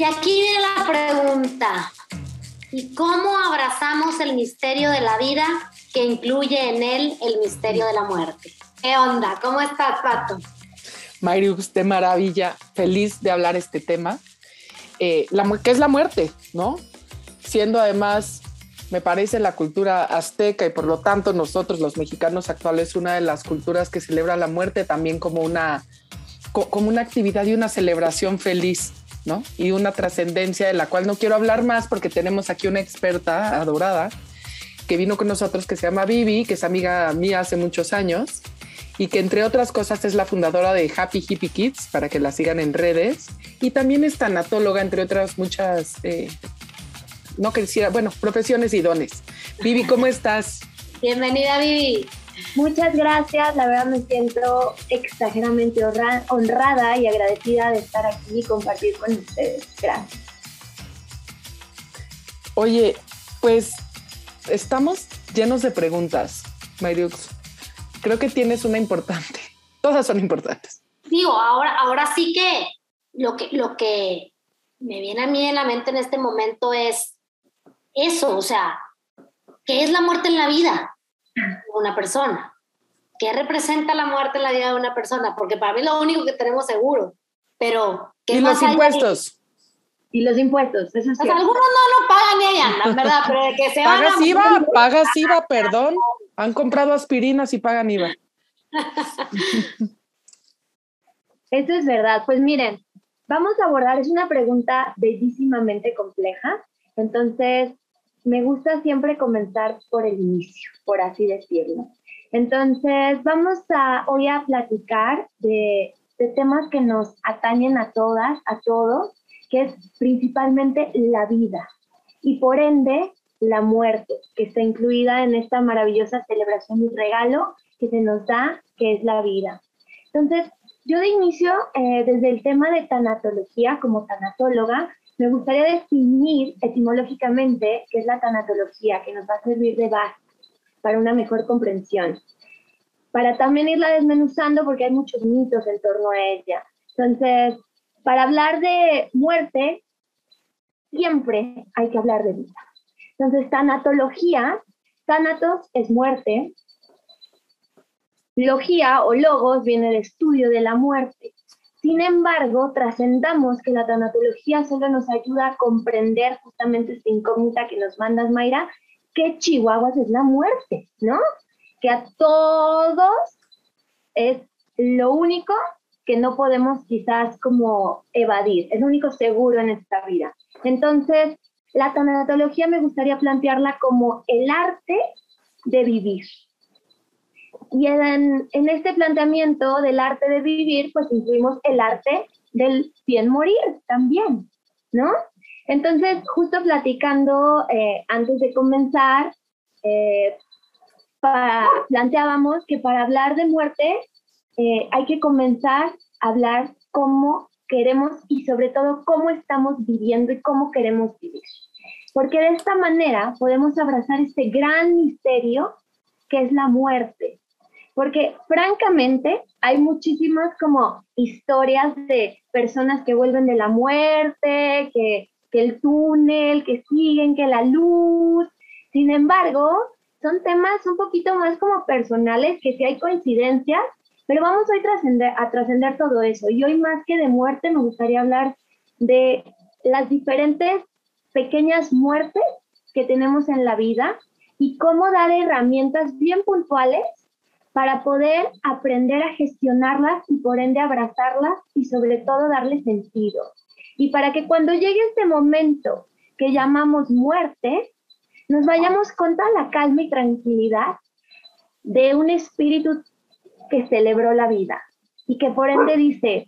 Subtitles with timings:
[0.00, 1.92] Y aquí viene la pregunta.
[2.72, 5.44] ¿Y cómo abrazamos el misterio de la vida
[5.92, 8.50] que incluye en él el misterio de la muerte?
[8.80, 9.38] ¿Qué onda?
[9.42, 10.38] ¿Cómo estás, Pato?
[11.20, 14.18] Marius, de maravilla, feliz de hablar este tema.
[15.00, 16.32] Eh, la, ¿Qué es la muerte?
[16.54, 16.78] ¿No?
[17.44, 18.40] Siendo además,
[18.90, 23.20] me parece, la cultura azteca y por lo tanto nosotros los mexicanos actuales, una de
[23.20, 25.84] las culturas que celebra la muerte también como una,
[26.52, 28.94] como una actividad y una celebración feliz.
[29.24, 29.42] ¿No?
[29.58, 33.60] Y una trascendencia de la cual no quiero hablar más porque tenemos aquí una experta
[33.60, 34.10] adorada
[34.86, 38.42] que vino con nosotros que se llama Vivi, que es amiga mía hace muchos años
[39.00, 42.32] y que entre otras cosas es la fundadora de Happy Hippie Kids, para que la
[42.32, 46.28] sigan en redes, y también es tanatóloga, entre otras muchas, eh,
[47.38, 49.22] no quisiera, bueno, profesiones y dones.
[49.62, 50.60] Vivi, ¿cómo estás?
[51.00, 52.06] Bienvenida, Vivi.
[52.54, 58.96] Muchas gracias, la verdad me siento exageradamente honrada y agradecida de estar aquí y compartir
[58.98, 59.68] con ustedes.
[59.80, 60.20] Gracias.
[62.54, 62.96] Oye,
[63.40, 63.72] pues
[64.48, 66.42] estamos llenos de preguntas,
[66.80, 67.30] Mariux
[68.00, 69.40] creo que tienes una importante.
[69.80, 70.82] Todas son importantes.
[71.04, 72.68] Digo, ahora, ahora sí que
[73.14, 74.32] lo, que lo que
[74.78, 77.16] me viene a mí en la mente en este momento es
[77.94, 78.78] eso, o sea,
[79.64, 80.96] ¿qué es la muerte en la vida
[81.74, 82.52] una persona?
[83.18, 85.34] ¿Qué representa la muerte en la vida de una persona?
[85.36, 87.14] Porque para mí es lo único que tenemos seguro,
[87.58, 88.14] pero...
[88.24, 89.40] ¿qué y los impuestos.
[90.12, 93.70] Y los impuestos, eso es Algunos no lo pagan ella, la verdad, pero de que
[93.70, 95.94] se Pagas IVA, pagas IVA, perdón.
[96.36, 98.10] Han comprado aspirinas y pagan IVA.
[101.50, 102.22] Eso es verdad.
[102.26, 102.84] Pues miren,
[103.26, 106.64] vamos a abordar, es una pregunta bellísimamente compleja.
[106.96, 107.72] Entonces,
[108.24, 111.88] me gusta siempre comenzar por el inicio, por así decirlo.
[112.32, 115.94] Entonces, vamos a hoy a platicar de,
[116.36, 121.66] temas que nos atañen a todas, a todos, que es principalmente la vida.
[122.20, 127.88] Y por ende, la muerte, que está incluida en esta maravillosa celebración y regalo que
[127.88, 129.62] se nos da, que es la vida.
[130.12, 130.52] Entonces,
[130.84, 137.84] yo de inicio, eh, desde el tema de tanatología, como tanatóloga, me gustaría definir etimológicamente
[137.90, 140.14] qué es la tanatología, que nos va a servir de base
[140.80, 142.18] para una mejor comprensión.
[143.12, 146.64] Para también irla desmenuzando, porque hay muchos mitos en torno a ella.
[146.96, 147.60] Entonces,
[148.02, 149.84] para hablar de muerte,
[150.90, 152.54] siempre hay que hablar de vida.
[153.18, 154.58] Entonces, tanatología,
[155.04, 156.54] tanatos es muerte,
[158.36, 161.34] logía o logos viene del estudio de la muerte.
[161.80, 167.78] Sin embargo, trascendamos que la tanatología solo nos ayuda a comprender justamente esta incógnita que
[167.78, 168.68] nos mandas, Mayra,
[169.14, 171.18] que Chihuahuas es la muerte, ¿no?
[171.80, 173.38] Que a todos
[174.14, 174.42] es
[174.76, 175.54] lo único
[176.04, 180.34] que no podemos quizás como evadir, es lo único seguro en esta vida.
[180.64, 181.38] Entonces,
[181.72, 184.98] la tanatología me gustaría plantearla como el arte
[185.64, 186.26] de vivir.
[187.72, 193.56] Y en, este planteamiento del arte de vivir, pues incluimos el arte del bien morir
[193.86, 194.50] también,
[194.92, 195.10] ¿no?
[195.66, 199.32] Entonces, justo platicando eh, antes de comenzar,
[199.84, 200.36] eh,
[201.88, 204.00] planteábamos que para hablar de muerte
[204.56, 210.40] eh, hay que comenzar a hablar cómo queremos y sobre todo cómo estamos viviendo y
[210.40, 211.42] cómo queremos vivir.
[212.12, 215.74] Porque de esta manera podemos abrazar este gran misterio
[216.28, 217.39] que es la muerte.
[217.94, 225.60] Porque francamente hay muchísimas como historias de personas que vuelven de la muerte, que, que
[225.60, 228.48] el túnel, que siguen, que la luz.
[228.92, 229.70] Sin embargo,
[230.22, 233.82] son temas un poquito más como personales, que si hay coincidencias,
[234.26, 236.48] pero vamos hoy trascender, a trascender todo eso.
[236.50, 238.56] Y hoy más que de muerte me gustaría hablar
[238.98, 239.44] de
[239.84, 240.84] las diferentes
[241.32, 242.42] pequeñas muertes
[242.94, 244.18] que tenemos en la vida
[244.58, 247.02] y cómo dar herramientas bien puntuales
[247.72, 253.42] para poder aprender a gestionarlas y por ende abrazarlas y sobre todo darle sentido.
[253.96, 256.06] Y para que cuando llegue este momento
[256.36, 257.92] que llamamos muerte,
[258.48, 260.96] nos vayamos con toda la calma y tranquilidad
[261.82, 263.02] de un espíritu
[263.70, 264.82] que celebró la vida
[265.26, 266.46] y que por ende dice,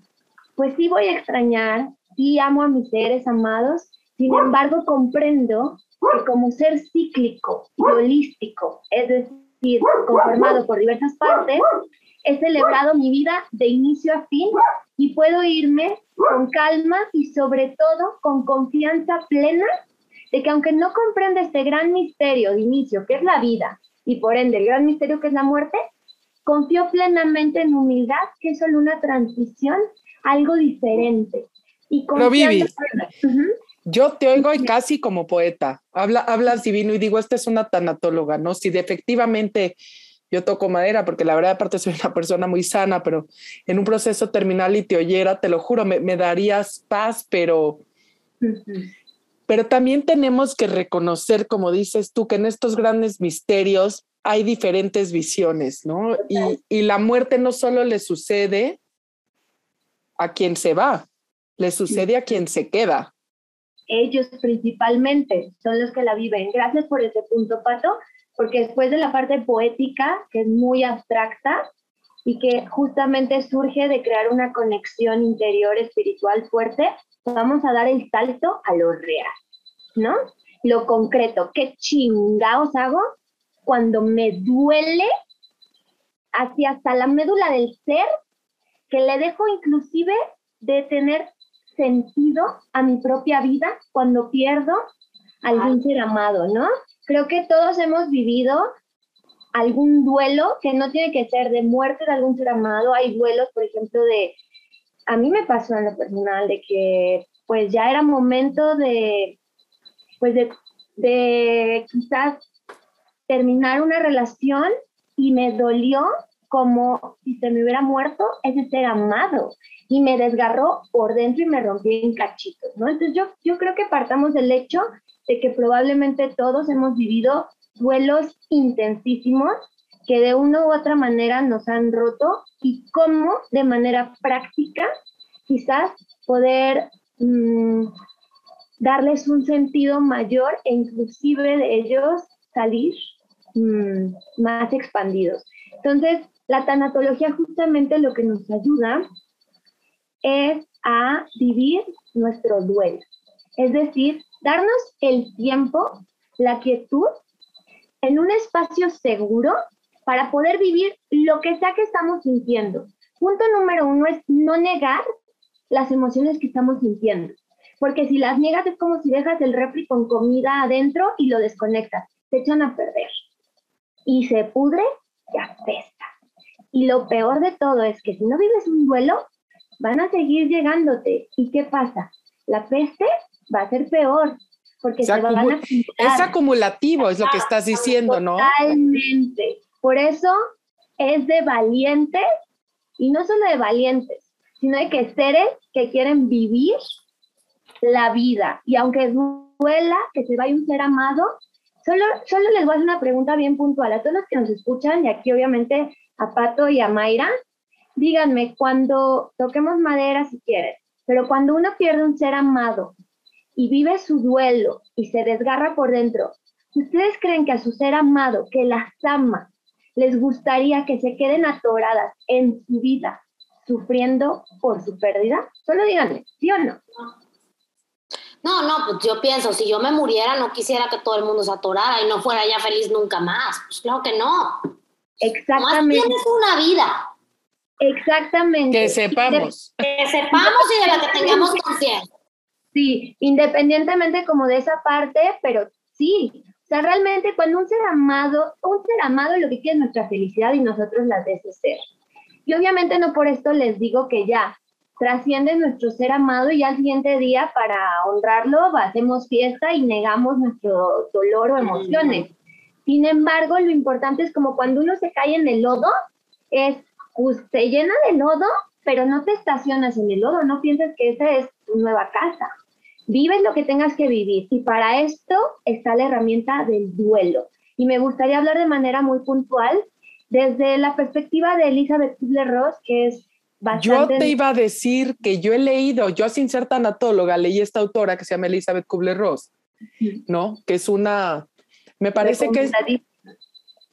[0.57, 6.25] pues sí voy a extrañar, sí amo a mis seres amados, sin embargo comprendo que
[6.25, 9.52] como ser cíclico y holístico, es decir,
[10.07, 11.61] conformado por diversas partes,
[12.25, 14.49] he celebrado mi vida de inicio a fin
[14.97, 19.67] y puedo irme con calma y sobre todo con confianza plena
[20.31, 24.17] de que aunque no comprenda este gran misterio de inicio, que es la vida, y
[24.21, 25.79] por ende el gran misterio que es la muerte,
[26.45, 29.77] Confío plenamente en humildad, que es solo una transición,
[30.25, 31.47] algo diferente.
[31.89, 32.65] y Pero Vivi,
[33.93, 35.83] yo te oigo casi como poeta.
[35.93, 38.55] Habla, hablas divino y digo, esta es una tanatóloga, ¿no?
[38.55, 39.77] Si de efectivamente
[40.31, 43.29] yo toco madera, porque la verdad aparte soy una persona muy sana, pero
[43.67, 47.81] en un proceso terminal y te oyera, te lo juro, me, me darías paz, pero...
[49.47, 55.13] Pero también tenemos que reconocer, como dices tú, que en estos grandes misterios hay diferentes
[55.13, 56.17] visiones, ¿no?
[56.29, 56.39] Y,
[56.69, 58.81] y, la muerte no solo le sucede
[60.17, 61.09] a quien se va,
[61.57, 63.15] le sucede a quien se queda.
[63.95, 66.51] Ellos principalmente son los que la viven.
[66.51, 67.91] Gracias por ese punto, Pato,
[68.37, 71.71] porque después de la parte poética, que es muy abstracta
[72.25, 76.89] y que justamente surge de crear una conexión interior espiritual fuerte,
[77.27, 79.35] vamos a dar el salto a lo real,
[79.97, 80.15] ¿no?
[80.63, 83.01] Lo concreto, ¿qué chingados hago
[83.63, 85.05] cuando me duele
[86.33, 88.07] hacia hasta la médula del ser,
[88.89, 90.15] que le dejo inclusive
[90.61, 91.29] de tener
[91.77, 94.73] sentido a mi propia vida cuando pierdo
[95.43, 96.69] algún ser amado, ¿no?
[97.07, 98.61] Creo que todos hemos vivido
[99.53, 102.95] algún duelo que no tiene que ser de muerte de algún ser amado.
[102.95, 104.35] Hay duelos, por ejemplo, de,
[105.07, 109.39] a mí me pasó en lo personal, de que pues ya era momento de,
[110.21, 110.51] pues de,
[110.97, 112.39] de quizás
[113.27, 114.71] terminar una relación
[115.17, 116.07] y me dolió
[116.53, 119.55] como si se me hubiera muerto ese ser amado
[119.89, 122.89] y me desgarró por dentro y me rompí en cachitos, ¿no?
[122.89, 124.83] Entonces yo, yo creo que partamos del hecho
[125.29, 127.47] de que probablemente todos hemos vivido
[127.77, 129.51] duelos intensísimos
[130.07, 134.85] que de una u otra manera nos han roto y cómo de manera práctica
[135.47, 135.91] quizás
[136.27, 137.87] poder mm,
[138.79, 142.21] darles un sentido mayor e inclusive de ellos
[142.53, 142.93] salir
[143.55, 145.43] mm, más expandidos.
[145.77, 149.09] Entonces, la tanatología justamente lo que nos ayuda
[150.23, 151.83] es a vivir
[152.13, 153.01] nuestro duelo.
[153.57, 155.79] Es decir, darnos el tiempo,
[156.37, 157.09] la quietud,
[158.03, 159.55] en un espacio seguro
[160.05, 162.87] para poder vivir lo que sea que estamos sintiendo.
[163.19, 165.01] Punto número uno es no negar
[165.71, 167.33] las emociones que estamos sintiendo.
[167.81, 171.39] Porque si las niegas es como si dejas el refri con comida adentro y lo
[171.39, 172.11] desconectas.
[172.29, 173.09] Se echan a perder.
[174.05, 174.83] Y se pudre
[175.33, 175.92] y.
[176.73, 179.27] Y lo peor de todo es que si no vives un duelo,
[179.79, 181.29] van a seguir llegándote.
[181.37, 182.11] ¿Y qué pasa?
[182.47, 183.07] La peste
[183.55, 184.37] va a ser peor,
[184.81, 185.61] porque se, van a
[185.99, 188.39] Es acumulativo, es lo que estás diciendo, ¿no?
[188.39, 189.59] Totalmente.
[189.81, 190.33] Por eso
[190.97, 192.23] es de valientes,
[192.99, 196.77] y no solo de valientes, sino de que seres que quieren vivir
[197.81, 198.63] la vida.
[198.65, 201.25] Y aunque duela que se vaya un ser amado,
[201.85, 204.51] solo, solo les voy a hacer una pregunta bien puntual a todos los que nos
[204.51, 207.29] escuchan, y aquí obviamente a Pato y a Mayra,
[207.95, 210.75] díganme, cuando toquemos madera si quieren,
[211.07, 212.95] pero cuando uno pierde un ser amado
[213.55, 216.33] y vive su duelo y se desgarra por dentro,
[216.75, 219.51] ¿ustedes creen que a su ser amado, que las ama,
[219.95, 223.21] les gustaría que se queden atoradas en su vida
[223.67, 225.51] sufriendo por su pérdida?
[225.65, 226.81] Solo díganme, ¿sí o no?
[228.43, 231.45] No, no, pues yo pienso, si yo me muriera, no quisiera que todo el mundo
[231.45, 233.61] se atorara y no fuera ya feliz nunca más.
[233.69, 234.61] Pues claro que no.
[235.19, 235.77] Exactamente.
[235.77, 237.09] Más tienes una vida.
[237.79, 238.79] Exactamente.
[238.79, 239.75] Que sepamos.
[239.79, 242.17] Que sepamos y de la que tengamos conciencia.
[242.73, 246.45] Sí, independientemente como de esa parte, pero sí.
[246.47, 250.09] O sea, realmente cuando un ser amado, un ser amado lo que quiere es nuestra
[250.09, 251.79] felicidad y nosotros la de ese ser.
[252.45, 254.59] Y obviamente no por esto les digo que ya
[255.03, 261.11] trasciende nuestro ser amado y al siguiente día para honrarlo hacemos fiesta y negamos nuestro
[261.13, 262.31] dolor o emociones.
[262.85, 265.89] Sin embargo, lo importante es como cuando uno se cae en el lodo,
[266.53, 266.77] es
[267.17, 268.47] pues, te llena de lodo,
[268.85, 272.49] pero no te estacionas en el lodo, no pienses que esa es tu nueva casa.
[273.09, 277.49] Vives lo que tengas que vivir y para esto está la herramienta del duelo.
[277.77, 279.83] Y me gustaría hablar de manera muy puntual
[280.31, 283.32] desde la perspectiva de Elizabeth Kubler-Ross, que es
[283.63, 284.15] bastante...
[284.15, 287.81] Yo te iba a decir que yo he leído, yo sin ser tanatóloga, leí esta
[287.81, 289.53] autora que se llama Elizabeth Kubler-Ross,
[290.27, 290.59] ¿no?
[290.67, 291.47] Que es una,
[291.99, 292.73] me parece que es,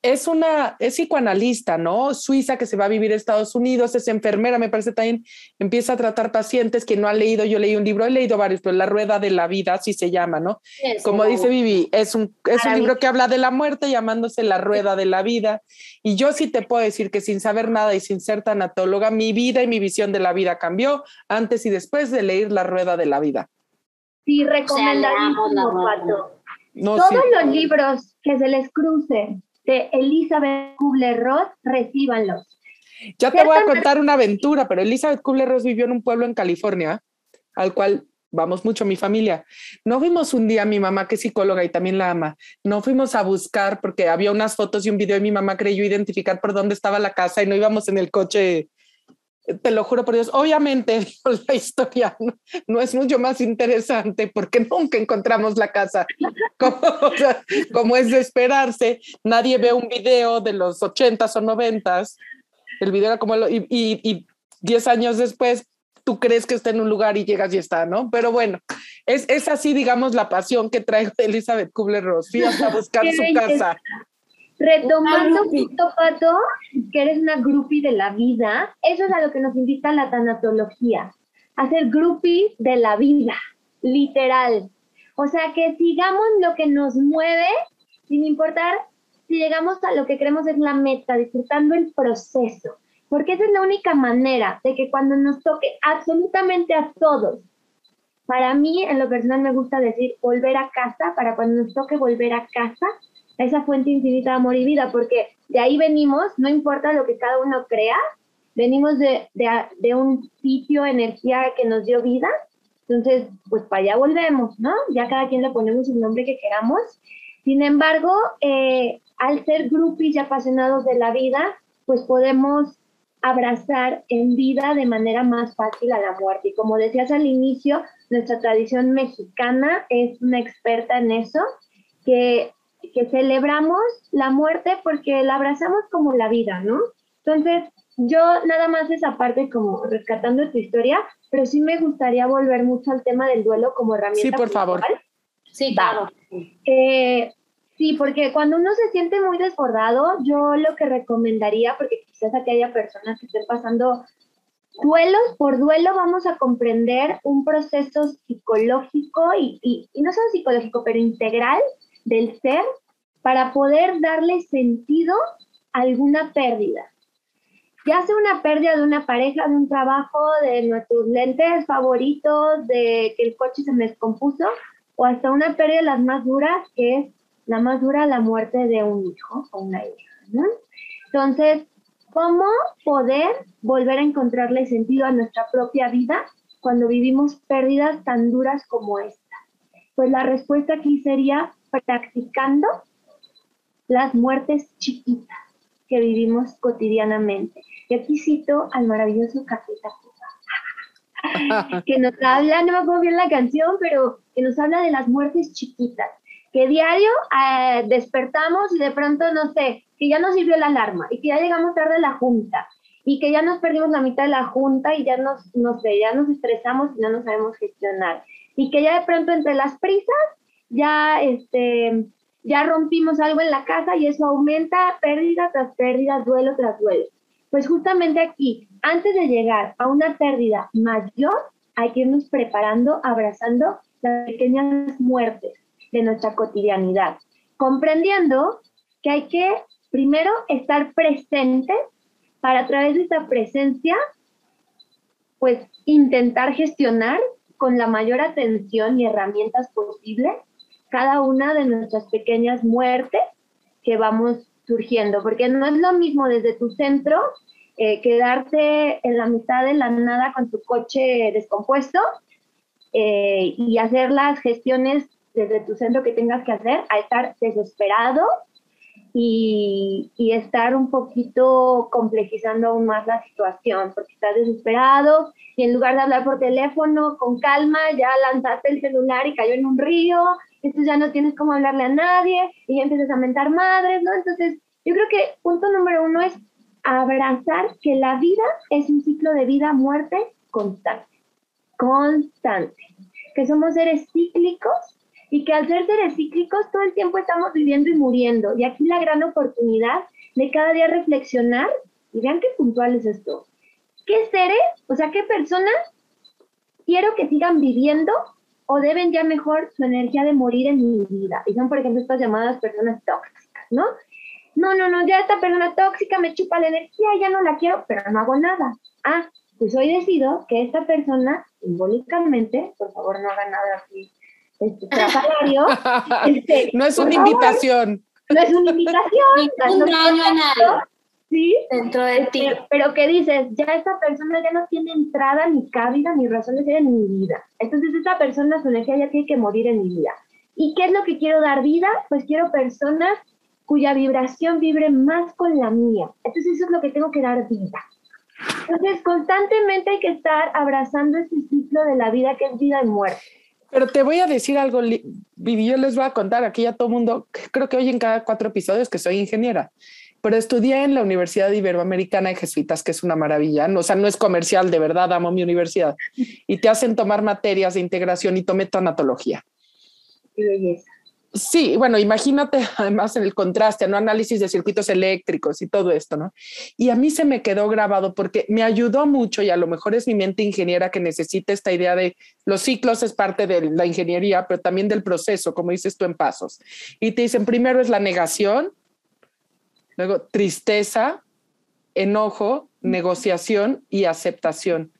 [0.02, 2.14] es una, es psicoanalista, ¿no?
[2.14, 5.26] Suiza que se va a vivir a Estados Unidos, es enfermera, me parece también,
[5.60, 8.62] empieza a tratar pacientes que no han leído, yo leí un libro, he leído varios,
[8.62, 10.62] pero La Rueda de la Vida, así se llama, ¿no?
[11.04, 14.58] Como dice Vivi, es un, es un libro que habla de la muerte llamándose La
[14.58, 15.62] Rueda de la Vida.
[16.02, 19.34] Y yo sí te puedo decir que sin saber nada y sin ser tanatóloga, mi
[19.34, 22.96] vida y mi visión de la vida cambió antes y después de leer La Rueda
[22.96, 23.50] de la Vida.
[24.26, 25.52] Sí, recomendamos
[26.74, 32.58] Todos los libros que se les crucen de Elizabeth Kubler-Ross, recíbanlos.
[33.20, 36.34] Ya te voy a contar una aventura, pero Elizabeth Kubler-Ross vivió en un pueblo en
[36.34, 37.04] California
[37.56, 39.46] al cual vamos mucho mi familia.
[39.86, 42.36] No fuimos un día mi mamá que es psicóloga y también la ama.
[42.64, 45.84] No fuimos a buscar porque había unas fotos y un video y mi mamá creyó
[45.84, 48.70] identificar por dónde estaba la casa y no íbamos en el coche.
[49.62, 51.08] Te lo juro por Dios, obviamente
[51.48, 52.16] la historia
[52.68, 56.06] no, es mucho más interesante porque nunca encontramos la casa.
[57.72, 62.18] Como, es de esperarse, nadie ve un video de los ochentas o noventas.
[62.80, 64.28] El video era como, y, y, y
[64.62, 65.66] diez años después
[66.10, 68.10] tú crees que está en un lugar y llegas y está, ¿no?
[68.10, 68.60] Pero bueno,
[69.06, 72.30] es, es así, digamos, la pasión que trae Elizabeth Kubler-Ross.
[72.32, 73.78] Fíjate a buscar su casa.
[74.60, 76.38] Retomando poquito, Pato,
[76.92, 80.12] que eres una groupie de la vida, eso es a lo que nos invita la
[80.12, 81.12] tanatología,
[81.56, 83.36] a ser groupies de la vida,
[83.82, 84.70] literal.
[85.16, 87.48] O sea, que sigamos lo que nos mueve,
[88.08, 88.78] sin importar
[89.28, 92.78] si llegamos a lo que creemos es la meta, disfrutando el proceso
[93.10, 97.42] porque esa es la única manera de que cuando nos toque absolutamente a todos,
[98.28, 101.98] para mí en lo personal me gusta decir volver a casa, para cuando nos toque
[101.98, 102.86] volver a casa,
[103.40, 107.18] esa fuente infinita de amor y vida, porque de ahí venimos, no importa lo que
[107.18, 107.96] cada uno crea,
[108.54, 112.28] venimos de, de, un sitio, energía que nos dio vida,
[112.88, 114.74] entonces pues para allá volvemos, ¿no?
[114.94, 116.82] Ya cada quien le ponemos el nombre que queramos.
[117.46, 121.40] Sin embargo, eh, al ser grupos y apasionados de la vida,
[121.86, 122.78] pues podemos
[123.22, 126.50] abrazar en vida de manera más fácil a la muerte.
[126.50, 131.40] Y como decías al inicio, nuestra tradición mexicana es una experta en eso,
[132.06, 132.52] que,
[132.94, 133.80] que celebramos
[134.12, 136.80] la muerte porque la abrazamos como la vida, ¿no?
[137.26, 137.64] Entonces,
[137.98, 142.92] yo nada más esa parte como rescatando tu historia, pero sí me gustaría volver mucho
[142.92, 144.22] al tema del duelo como herramienta.
[144.22, 144.82] Sí, por favor.
[145.52, 146.10] Sí, claro.
[146.66, 147.34] Eh,
[147.80, 152.52] Sí, porque cuando uno se siente muy desbordado, yo lo que recomendaría, porque quizás aquí
[152.52, 154.04] haya personas que estén pasando
[154.84, 161.62] duelos por duelo, vamos a comprender un proceso psicológico y, no solo psicológico, pero integral
[162.10, 162.64] del ser
[163.22, 165.14] para poder darle sentido
[165.74, 166.82] a alguna pérdida.
[167.86, 173.14] Ya sea una pérdida de una pareja, de un trabajo, de nuestros lentes favoritos, de
[173.16, 174.46] que el coche se me descompuso,
[174.96, 177.06] o hasta una pérdida de las más duras, que es
[177.46, 180.44] la más dura la muerte de un hijo o una hija.
[181.06, 181.68] Entonces,
[182.12, 182.46] ¿cómo
[182.84, 186.26] poder volver a encontrarle sentido a nuestra propia vida
[186.60, 189.36] cuando vivimos pérdidas tan duras como esta?
[189.96, 192.68] Pues la respuesta aquí sería practicando
[193.88, 195.38] las muertes chiquitas
[195.88, 197.64] que vivimos cotidianamente.
[197.90, 199.90] Y aquí cito al maravilloso Cafeta
[201.86, 205.08] que nos habla, no me acuerdo bien la canción, pero que nos habla de las
[205.08, 206.10] muertes chiquitas
[206.52, 211.08] que diario eh, despertamos y de pronto, no sé, que ya nos sirvió la alarma
[211.12, 212.68] y que ya llegamos tarde a la junta
[213.06, 216.00] y que ya nos perdimos la mitad de la junta y ya nos, no sé,
[216.00, 218.24] ya nos estresamos y no nos sabemos gestionar.
[218.56, 220.16] Y que ya de pronto entre las prisas
[220.70, 222.06] ya, este,
[222.44, 227.06] ya rompimos algo en la casa y eso aumenta pérdida tras pérdida, duelo tras duelo.
[227.50, 231.34] Pues justamente aquí, antes de llegar a una pérdida mayor,
[231.76, 235.54] hay que irnos preparando, abrazando las pequeñas muertes
[235.92, 237.18] de nuestra cotidianidad,
[237.58, 238.60] comprendiendo
[239.02, 239.50] que hay que
[239.90, 241.74] primero estar presente
[242.42, 243.96] para a través de esta presencia,
[245.40, 247.20] pues intentar gestionar
[247.58, 250.34] con la mayor atención y herramientas posibles
[250.90, 253.22] cada una de nuestras pequeñas muertes
[253.84, 257.18] que vamos surgiendo, porque no es lo mismo desde tu centro
[257.78, 262.00] eh, quedarte en la mitad de la nada con tu coche descompuesto
[262.94, 268.22] eh, y hacer las gestiones desde tu centro que tengas que hacer a estar desesperado
[269.14, 275.74] y, y, estar un poquito complejizando aún más la situación, porque estás desesperado y en
[275.74, 279.78] lugar de hablar por teléfono con calma, ya lanzaste el celular y cayó en un
[279.78, 280.24] río,
[280.62, 284.14] entonces ya no tienes cómo hablarle a nadie y ya empiezas a mentar madres, ¿no?
[284.14, 286.34] Entonces, yo creo que punto número uno es
[286.84, 290.18] abrazar que la vida es un ciclo de vida-muerte
[290.52, 291.08] constante,
[291.78, 292.84] constante,
[293.36, 294.99] que somos seres cíclicos
[295.30, 298.58] y que al ser seres cíclicos todo el tiempo estamos viviendo y muriendo.
[298.58, 300.04] Y aquí la gran oportunidad
[300.36, 301.68] de cada día reflexionar,
[302.14, 303.46] y vean qué puntual es esto,
[304.06, 304.58] ¿qué seres,
[304.88, 305.74] o sea, qué personas
[306.86, 308.12] quiero que sigan viviendo
[308.66, 311.44] o deben ya mejor su energía de morir en mi vida?
[311.46, 313.86] Y son, por ejemplo, estas llamadas personas tóxicas, ¿no?
[314.56, 317.86] No, no, no, ya esta persona tóxica me chupa la energía, ya no la quiero,
[317.88, 318.74] pero no hago nada.
[319.04, 324.12] Ah, pues hoy decido que esta persona, simbólicamente, por favor no haga nada así
[324.60, 324.88] este,
[326.28, 328.04] este, no es una invitación.
[328.30, 329.50] No es una invitación.
[329.70, 330.84] un daño a nadie.
[331.30, 331.56] ¿sí?
[331.72, 332.42] Dentro de ti.
[332.48, 336.56] Pero, pero que dices, ya esta persona ya no tiene entrada, ni cabida, ni razón
[336.56, 337.44] de ser en mi vida.
[337.60, 340.12] Entonces esta persona, su energía ya tiene que morir en mi vida.
[340.56, 341.88] ¿Y qué es lo que quiero dar vida?
[342.10, 343.18] Pues quiero personas
[343.66, 346.10] cuya vibración vibre más con la mía.
[346.24, 347.80] Entonces eso es lo que tengo que dar vida.
[348.68, 352.88] Entonces constantemente hay que estar abrazando este ciclo de la vida que es vida y
[352.88, 353.22] muerte.
[353.72, 354.82] Pero te voy a decir algo,
[355.36, 358.24] Vivi, yo les voy a contar aquí a todo mundo, creo que hoy en cada
[358.24, 359.72] cuatro episodios que soy ingeniera,
[360.22, 364.08] pero estudié en la Universidad Iberoamericana de Jesuitas, que es una maravilla, o sea, no
[364.08, 368.44] es comercial, de verdad amo mi universidad, y te hacen tomar materias de integración y
[368.44, 369.46] tomé tanatología.
[370.36, 370.89] Qué belleza.
[371.32, 373.98] Sí, bueno, imagínate además en el contraste, ¿no?
[373.98, 376.34] Análisis de circuitos eléctricos y todo esto, ¿no?
[376.76, 379.94] Y a mí se me quedó grabado porque me ayudó mucho y a lo mejor
[379.94, 383.86] es mi mente ingeniera que necesita esta idea de los ciclos es parte de la
[383.86, 386.60] ingeniería, pero también del proceso, como dices tú en pasos.
[387.00, 388.74] Y te dicen, primero es la negación,
[389.98, 391.24] luego tristeza,
[391.94, 394.94] enojo, negociación y aceptación.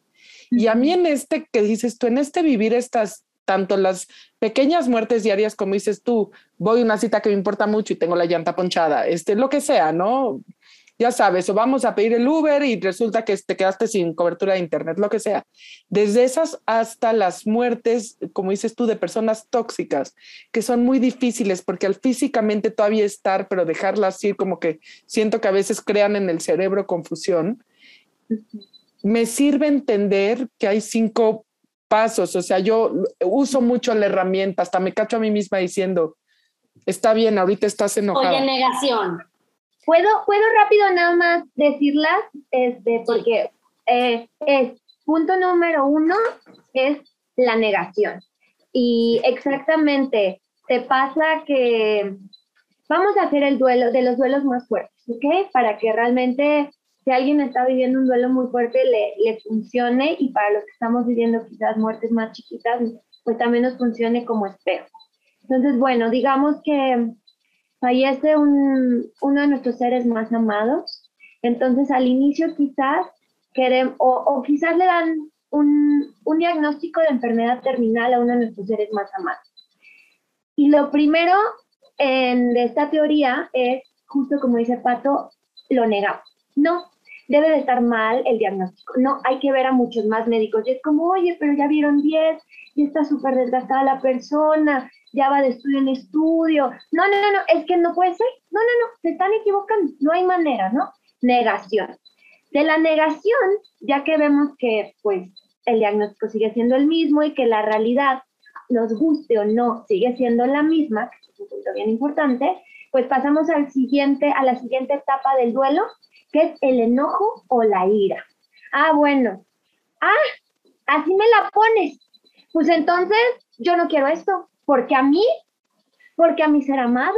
[0.52, 4.88] Y a mí en este que dices tú, en este vivir estas tanto las pequeñas
[4.88, 6.30] muertes diarias, como dices tú,
[6.60, 9.50] voy a una cita que me importa mucho y tengo la llanta ponchada, este, lo
[9.50, 10.40] que sea, ¿no?
[11.00, 14.54] Ya sabes, o vamos a pedir el Uber y resulta que te quedaste sin cobertura
[14.54, 15.48] de Internet, lo que sea.
[15.90, 20.14] Desde esas hasta las muertes, como dices tú, de personas tóxicas,
[20.52, 25.42] que son muy difíciles porque al físicamente todavía estar, pero dejarlas ir, como que siento
[25.42, 27.64] que a veces crean en el cerebro confusión,
[29.02, 31.48] me sirve entender que hay cinco
[31.90, 32.94] pasos, o sea, yo
[33.26, 36.16] uso mucho la herramienta, hasta me cacho a mí misma diciendo,
[36.86, 38.38] está bien, ahorita estás enojada.
[38.38, 39.20] Oye, negación.
[39.86, 42.20] ¿Puedo, puedo rápido nada más decirlas,
[42.52, 43.50] este, porque
[43.88, 46.16] eh, es, punto número uno
[46.74, 47.00] es
[47.36, 48.22] la negación.
[48.72, 52.16] Y exactamente, te pasa que
[52.88, 55.52] vamos a hacer el duelo de los duelos más fuertes, ¿ok?
[55.52, 56.70] Para que realmente
[57.10, 60.72] si alguien está viviendo un duelo muy fuerte, le, le funcione y para los que
[60.74, 62.84] estamos viviendo quizás muertes más chiquitas,
[63.24, 64.86] pues también nos funcione como espejo.
[65.42, 67.12] Entonces, bueno, digamos que
[67.80, 71.10] fallece un, uno de nuestros seres más amados,
[71.42, 73.08] entonces al inicio quizás
[73.56, 78.40] queremos, o, o quizás le dan un, un, diagnóstico de enfermedad terminal a uno de
[78.40, 79.74] nuestros seres más amados.
[80.56, 81.34] Y lo primero
[81.98, 85.32] en, de esta teoría es, justo como dice Pato,
[85.72, 86.22] lo negamos.
[86.56, 86.86] No,
[87.30, 88.94] debe de estar mal el diagnóstico.
[88.98, 90.68] No, hay que ver a muchos más médicos.
[90.68, 92.44] Y es como, oye, pero ya vieron 10,
[92.76, 96.72] y está súper desgastada la persona, ya va de estudio en estudio.
[96.92, 98.28] No, no, no, no, es que no puede ser.
[98.50, 99.94] No, no, no, se están equivocando.
[100.00, 100.90] No hay manera, ¿no?
[101.22, 101.96] Negación.
[102.52, 105.30] De la negación, ya que vemos que, pues,
[105.66, 108.24] el diagnóstico sigue siendo el mismo y que la realidad,
[108.70, 112.56] nos guste o no, sigue siendo la misma, que es un punto bien importante,
[112.92, 115.84] pues pasamos al siguiente, a la siguiente etapa del duelo,
[116.32, 118.24] que es el enojo o la ira.
[118.72, 119.46] Ah, bueno.
[120.02, 120.14] Ah,
[120.88, 122.00] así me la pones.
[122.54, 123.18] Pues entonces
[123.58, 125.24] yo no quiero esto, porque a mí,
[126.16, 127.18] porque a mi ser amado.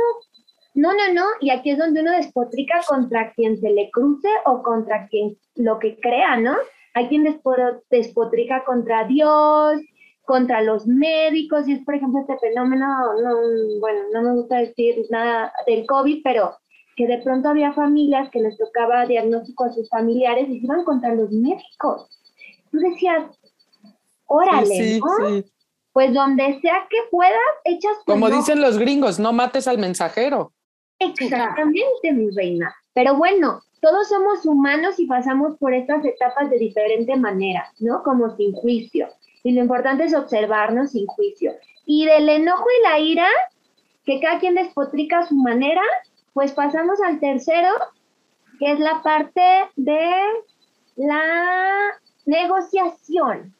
[0.73, 1.25] No, no, no.
[1.41, 5.79] Y aquí es donde uno despotrica contra quien se le cruce o contra quien lo
[5.79, 6.55] que crea, ¿no?
[6.93, 9.81] Hay quien despotrica contra Dios,
[10.25, 12.87] contra los médicos, y es por ejemplo este fenómeno,
[13.21, 13.35] no,
[13.79, 16.55] bueno, no me gusta decir nada del COVID, pero
[16.95, 20.83] que de pronto había familias que les tocaba diagnóstico a sus familiares y se iban
[20.83, 22.09] contra los médicos.
[22.71, 23.25] Tú decías,
[24.25, 25.43] órale, ¿no?
[25.93, 30.53] Pues donde sea que puedas, echas Como dicen los gringos, no mates al mensajero.
[30.99, 32.73] Exactamente, mi reina.
[32.93, 38.03] Pero bueno, todos somos humanos y pasamos por estas etapas de diferente manera, ¿no?
[38.03, 39.07] Como sin juicio.
[39.43, 41.53] Y lo importante es observarnos sin juicio.
[41.85, 43.27] Y del enojo y la ira,
[44.05, 45.81] que cada quien despotrica a su manera,
[46.33, 47.69] pues pasamos al tercero,
[48.59, 49.41] que es la parte
[49.75, 50.11] de
[50.95, 51.91] la
[52.25, 53.53] negociación.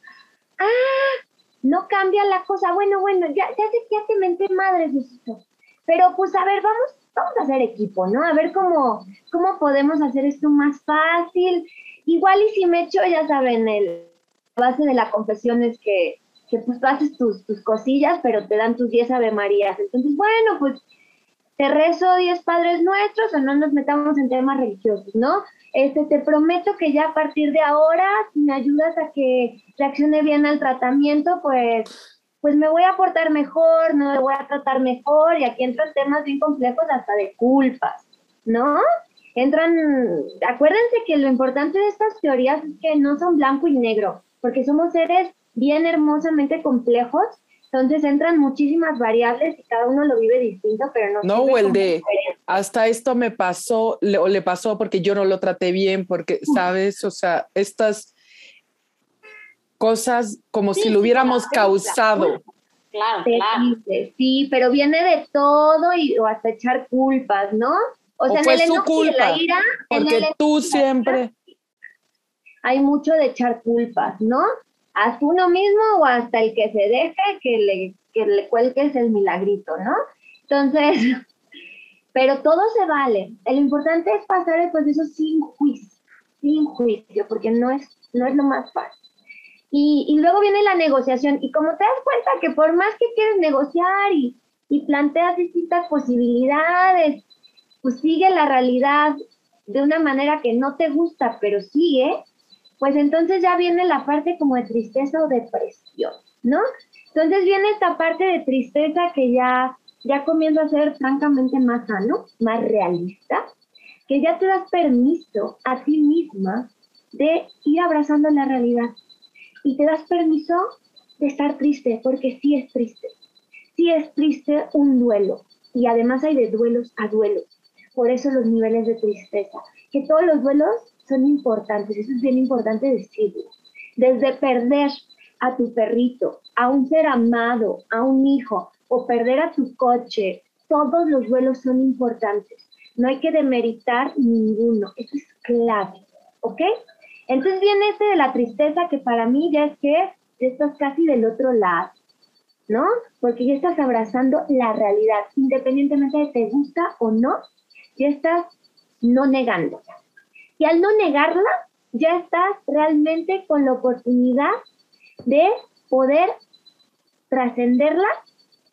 [0.59, 1.25] Ah,
[1.63, 2.73] no cambia la cosa.
[2.73, 5.39] Bueno, bueno, ya, ya, ya te menté madre, Diosito.
[5.85, 8.23] Pero pues a ver, vamos, vamos a hacer equipo, ¿no?
[8.23, 11.67] A ver cómo, cómo podemos hacer esto más fácil.
[12.05, 14.07] Igual y si me echo, ya saben, el,
[14.55, 18.75] base de la confesión es que, que pues haces tus, tus cosillas, pero te dan
[18.75, 19.79] tus 10 Ave Marías.
[19.79, 20.81] Entonces, bueno, pues
[21.61, 25.43] te rezo diez padres nuestros o no nos metamos en temas religiosos, ¿no?
[25.73, 30.23] Este, te prometo que ya a partir de ahora, si me ayudas a que reaccione
[30.23, 34.79] bien al tratamiento, pues, pues me voy a portar mejor, no me voy a tratar
[34.79, 38.07] mejor, y aquí entran temas bien complejos hasta de culpas,
[38.43, 38.79] ¿no?
[39.35, 39.71] Entran,
[40.49, 44.65] acuérdense que lo importante de estas teorías es que no son blanco y negro, porque
[44.65, 47.23] somos seres bien hermosamente complejos
[47.73, 51.19] Entonces entran muchísimas variables y cada uno lo vive distinto, pero no.
[51.23, 52.01] No, o el de
[52.45, 57.01] hasta esto me pasó o le pasó porque yo no lo traté bien, porque, ¿sabes?
[57.05, 58.13] O sea, estas
[59.77, 62.43] cosas como si lo hubiéramos causado.
[62.91, 63.75] Claro, claro.
[64.17, 67.71] Sí, pero viene de todo y o hasta echar culpas, ¿no?
[68.17, 69.33] O, sea, fue su culpa,
[69.87, 71.33] porque tú siempre.
[72.63, 74.41] Hay mucho de echar culpas, ¿no?
[74.93, 79.09] Haz uno mismo o hasta el que se deje que le, que le cuelgues el
[79.09, 79.95] milagrito, ¿no?
[80.43, 81.17] Entonces,
[82.13, 83.33] pero todo se vale.
[83.45, 85.99] Lo importante es pasar el proceso sin juicio,
[86.41, 88.99] sin juicio, porque no es, no es lo más fácil.
[89.73, 91.39] Y, y, luego viene la negociación.
[91.41, 95.87] Y como te das cuenta que por más que quieres negociar y, y planteas distintas
[95.87, 97.23] posibilidades,
[97.81, 99.15] pues sigue la realidad
[99.67, 102.23] de una manera que no te gusta, pero sigue,
[102.81, 106.57] pues entonces ya viene la parte como de tristeza o depresión, ¿no?
[107.13, 112.25] Entonces viene esta parte de tristeza que ya, ya comienza a ser francamente más sano,
[112.39, 113.45] más realista,
[114.07, 116.71] que ya te das permiso a ti misma
[117.11, 118.89] de ir abrazando la realidad.
[119.63, 120.55] Y te das permiso
[121.19, 123.09] de estar triste, porque sí es triste,
[123.75, 125.43] sí es triste un duelo.
[125.75, 127.45] Y además hay de duelos a duelos,
[127.93, 129.59] por eso los niveles de tristeza,
[129.91, 133.43] que todos los duelos son importantes, eso es bien importante decirlo.
[133.97, 134.89] Desde perder
[135.41, 140.43] a tu perrito, a un ser amado, a un hijo, o perder a tu coche,
[140.67, 142.69] todos los duelos son importantes.
[142.95, 146.05] No hay que demeritar ninguno, eso es clave,
[146.41, 146.61] ¿ok?
[147.27, 149.95] Entonces viene este de la tristeza que para mí ya es que
[150.39, 151.91] estás casi del otro lado,
[152.67, 152.85] ¿no?
[153.19, 157.35] Porque ya estás abrazando la realidad, independientemente de te gusta o no,
[157.97, 158.45] ya estás
[159.01, 160.00] no negándola.
[160.61, 161.49] Y al no negarla,
[161.91, 164.51] ya estás realmente con la oportunidad
[165.25, 165.49] de
[165.89, 166.29] poder
[167.29, 168.07] trascenderla